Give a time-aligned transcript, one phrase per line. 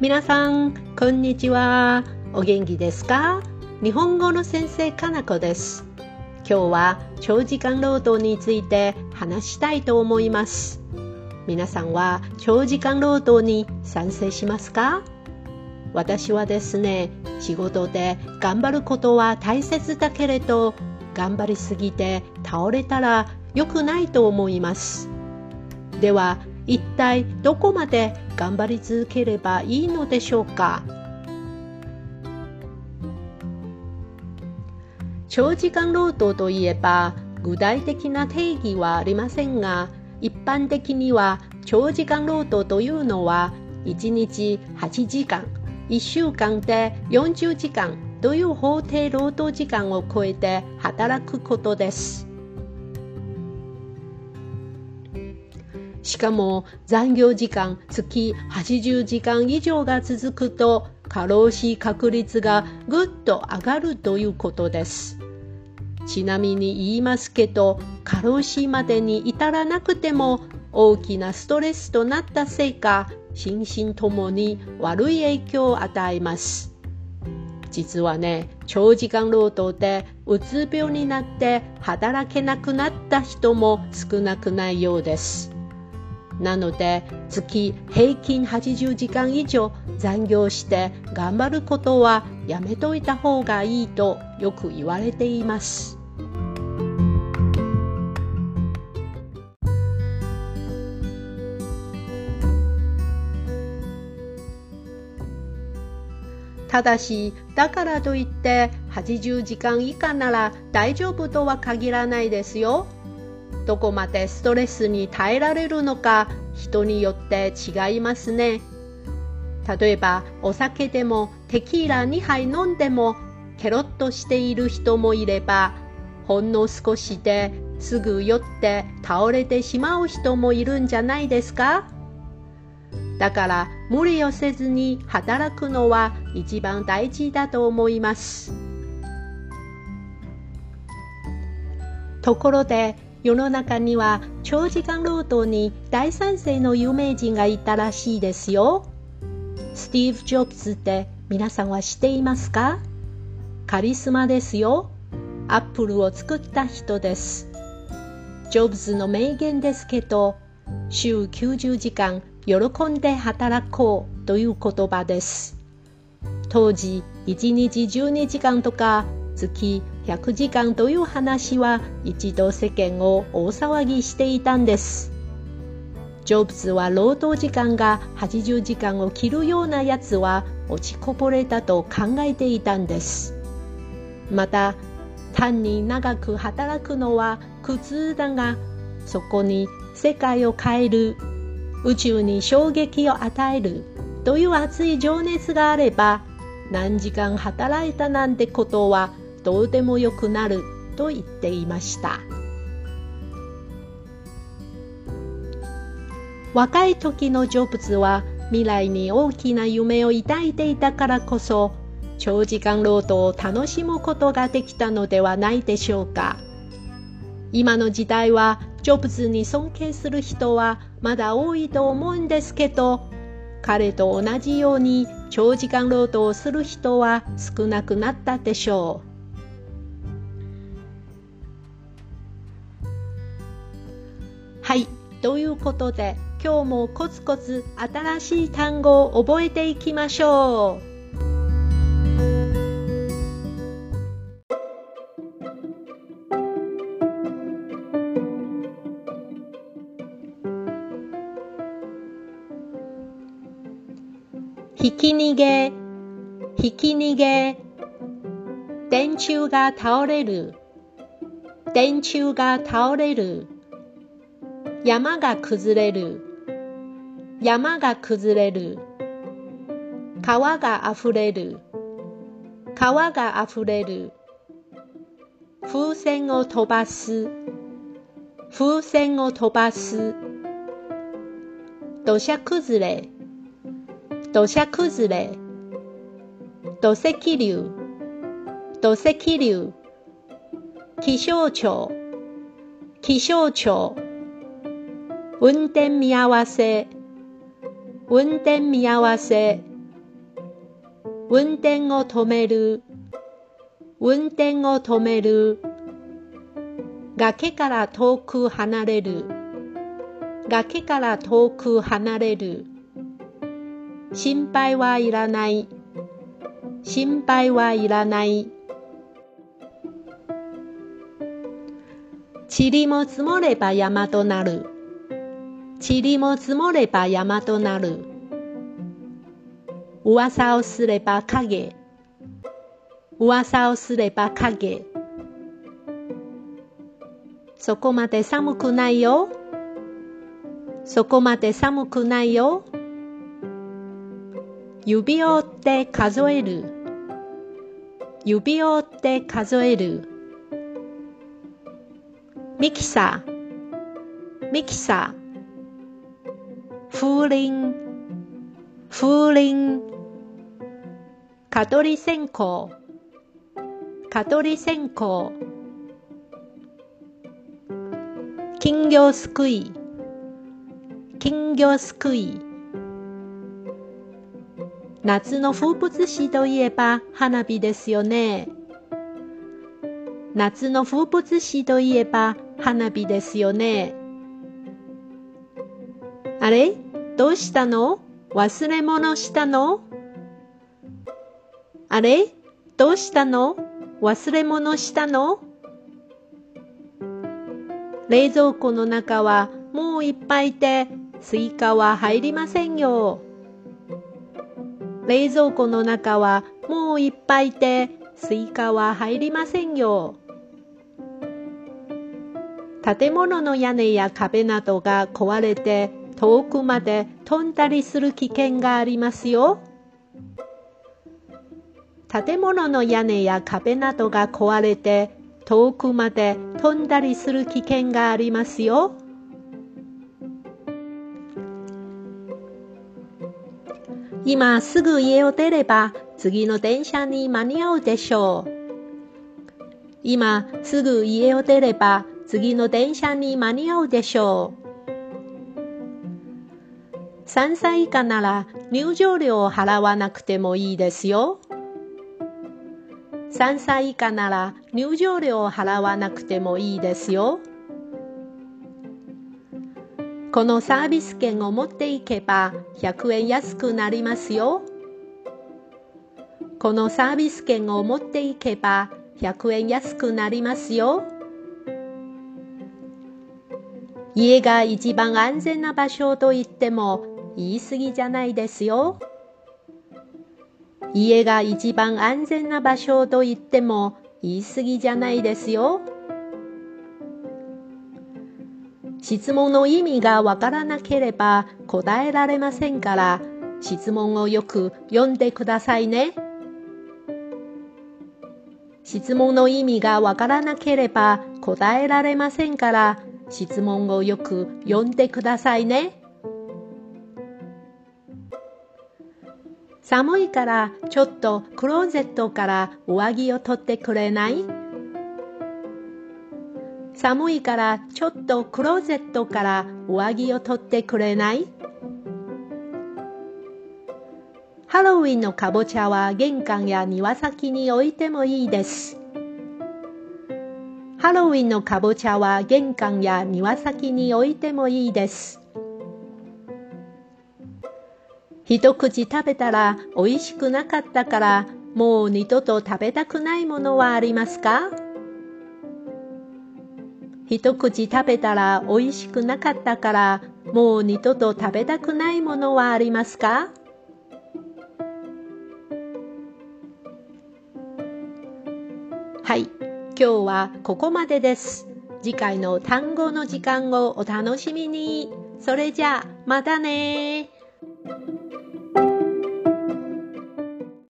[0.00, 2.04] 皆さん、こんにちは。
[2.32, 3.42] お元気ですか？
[3.82, 5.84] 日本語の先生、かなこです。
[6.38, 10.80] 今日は長時間労働について話したいと思います。
[11.48, 15.02] 皆さんは長時間労働に賛成しますか？
[15.92, 20.76] 私はですね、仕事で頑張ることは大切だけれど、
[21.14, 25.08] 頑張りすぎて倒れたら良くないと思います。
[26.00, 30.82] では、一体どこまで頑張り続ければいいのでしょうか？
[35.28, 39.88] 長時間労働といえば具体的な定義はありませんが
[40.20, 43.52] 一般的には長時間労働というのは
[43.84, 45.46] 1日8時間
[45.88, 52.27] 1週間で40時間という法定労働時間を超えて働くことです。
[56.08, 65.18] しかも残業時間月80時間以上が続くと過労死確率がぐっと上がるということです。
[66.06, 70.40] ちなみに言いますけど過労死までに至らなくても
[70.72, 76.74] 大きなストレスとなったせいか心身ともに悪い影響を与えます。
[77.70, 85.57] 実はね、長時間労働でうつ病になって働けなくなった人も少なくないようです。
[86.40, 95.98] なので月平均80時間以上残業して頑張ることはやめといた方がいいとよく言われています。
[106.68, 112.86] ただし、だからといって80時間以下なら大丈夫とは限らないですよ。
[113.68, 118.62] どこまでストレスに耐えられるのか人によって違いますね。
[119.78, 123.14] 例えばお酒でもテキーラ2杯飲んでも
[123.58, 125.74] ケロッとしている人もいれば
[126.26, 131.84] ほんの少しですぐ酔って倒れてしまう人もいるんじゃないですか？
[133.18, 138.50] だから無理をせずに働くのは一番大事だと思います。
[142.22, 148.86] ところで世の中には長時間労働に大賛成の有名人がいたらしいですよ。
[149.74, 152.78] スティーブ・ジョブズって皆さんは知っていますか？
[153.66, 154.90] カリスマですよ。
[155.48, 157.48] アップルを作った人です。
[158.50, 160.36] ジョブズの名言ですけど、
[160.88, 165.58] 週90時間喜んで働こうという言葉です。
[166.48, 169.04] 当時1日12時間とか
[169.36, 175.12] 月100時間という話は一度世間を大騒ぎしていたんです。
[176.24, 183.34] ジョブズは労働時間が80時間を切るようなやつは落ちこぼれたと考えていたんです。
[184.30, 184.74] また、
[185.34, 188.56] 単に長く働くのは苦痛だが、
[189.04, 191.16] そこに世界を変える、
[191.84, 193.84] 宇宙に衝撃を与える
[194.24, 196.22] という熱い情熱があれば、
[196.70, 199.10] 何時間働いたなんてことは
[199.48, 200.62] どうでもよくなる
[200.94, 202.20] と言っていました。
[206.52, 211.72] 若い時のジョブズは未来に大きな夢を抱いていたからこそ
[212.18, 216.36] 長時間労働を楽しむことができたのではないでしょうか。
[217.50, 223.08] 今の時代はジョブズに尊敬する人はまだ多いと思うんですけど
[223.62, 227.24] 彼と同じように長時間労働をする人は
[227.56, 229.07] 少なくなったでしょう。
[235.20, 240.88] ということで、今日もコツコツ新しい単語を覚えていきましょう。
[254.76, 255.72] ひき逃げ、
[256.56, 257.58] ひき逃げ。
[258.90, 260.54] 電柱が倒れる、
[261.74, 263.57] 電柱が倒れる。
[264.88, 266.18] 山が崩れる。
[267.42, 268.78] 山が崩れる。
[270.22, 271.58] 川があふれる。
[272.74, 274.12] 川があふれる。
[275.60, 277.28] 風船を飛ばす。
[278.50, 280.14] 風船を飛ばす。
[282.06, 283.08] 土砂崩れ。
[284.32, 285.38] 土砂崩れ。
[286.80, 287.70] 土石流。
[288.80, 289.70] 土石流。
[291.02, 291.92] 気象庁。
[293.02, 294.07] 気象庁。
[295.40, 296.88] 運転見合わせ。
[298.10, 299.60] 運転見合わせ。
[301.30, 302.82] 運転を止める。
[304.00, 305.62] 運転を止める。
[307.16, 309.26] 崖から遠く離れる。
[310.48, 312.66] 崖から遠く離れる。
[314.12, 315.68] 心配はいらない。
[316.82, 318.50] 心配はいらない。
[322.48, 324.77] 塵も積もれば山となる。
[325.80, 328.04] 塵も積もれば山となる。
[330.04, 331.76] 噂をすれば影。
[333.18, 334.84] 噂をすれば影。
[337.56, 339.28] そこまで寒くないよ。
[340.84, 342.64] そこまで寒くないよ。
[344.84, 346.64] 指を折って数える。
[348.24, 350.08] 指を折って数える。
[352.58, 354.50] ミキサー。
[354.50, 355.27] ミキサー。
[357.00, 357.76] 風鈴
[358.90, 359.80] 風鈴
[361.48, 362.70] 蚊取り線香
[364.10, 365.30] 蚊取り線香
[368.58, 369.72] 金魚すくい
[371.20, 372.40] 金魚すくい
[375.04, 378.48] 夏の風物詩といえば花火ですよね。
[380.34, 383.94] 夏の風物詩といえば花火ですよね。
[386.40, 386.74] あれ
[387.18, 387.98] どうしたの？
[388.30, 389.80] 忘れ物したの？
[391.88, 392.28] あれ？
[392.76, 393.56] どうしたの？
[394.00, 395.40] 忘れ物したの？
[398.08, 400.86] 冷蔵庫の中はもういっぱいで
[401.20, 403.20] スイカは入りませんよ。
[405.08, 410.14] 冷蔵庫の中はもういっぱいでスイカは入りませんよ。
[412.84, 419.60] 建物の屋根や壁などが壊れて遠くまで飛んだりする危険がありますよ。
[422.08, 425.12] 建物の屋根や壁などが壊れて
[425.44, 428.96] 遠くまで飛んだりする危険がありますよ。
[434.24, 438.50] 今すぐ家を出れば次の電車に間に合うでしょう。
[440.02, 444.67] 今すぐ家を出れば次の電車に間に合うでしょう。
[447.28, 451.40] 3歳以下なら入場料を払わなくてもいいですよ。
[453.30, 457.40] 3歳以下なら入場料を払わなくてもいいですよ。
[460.32, 464.62] このサービス券を持っていけば100円安くなりますよ。
[466.58, 468.90] このサービス券を持っていけば
[469.20, 471.04] 100円安くなりますよ。
[474.14, 478.98] 家が一番安全な場所と言っても言い過ぎじゃないですよ。
[480.92, 485.80] 家が一番安全な場所と言っても言い過ぎじゃないですよ。
[489.00, 493.20] 質問の意味がわからなければ答えられませんから
[493.60, 496.14] 質問をよく読んでくださいね。
[498.82, 502.98] 質問の意味がわからなければ答えられませんから
[503.30, 505.97] 質問をよく読んでくださいね。
[509.90, 514.44] 寒いからちょっとクローゼットから上着を取ってくれない？
[516.92, 521.46] 寒いからちょっとクローゼットから上着を取ってくれない？
[524.66, 529.00] ハロウィンのかぼちゃは玄関や庭先に置いてもいいです。
[530.98, 535.40] ハロウィンのかぼちゃは玄関や庭先に置いてもいいです。
[538.50, 544.70] 一口食べたら美味しくなかったからもう二度と食べたくないものはありますか？
[547.28, 553.50] 一口食べたら美味しくなかったからもう二度と食べたくないものはありますか？
[559.24, 559.42] はい。
[559.90, 561.68] 今日はここまでです。
[562.00, 565.12] 次回の単語の時間をお楽しみに。
[565.38, 567.28] それじゃあ、またね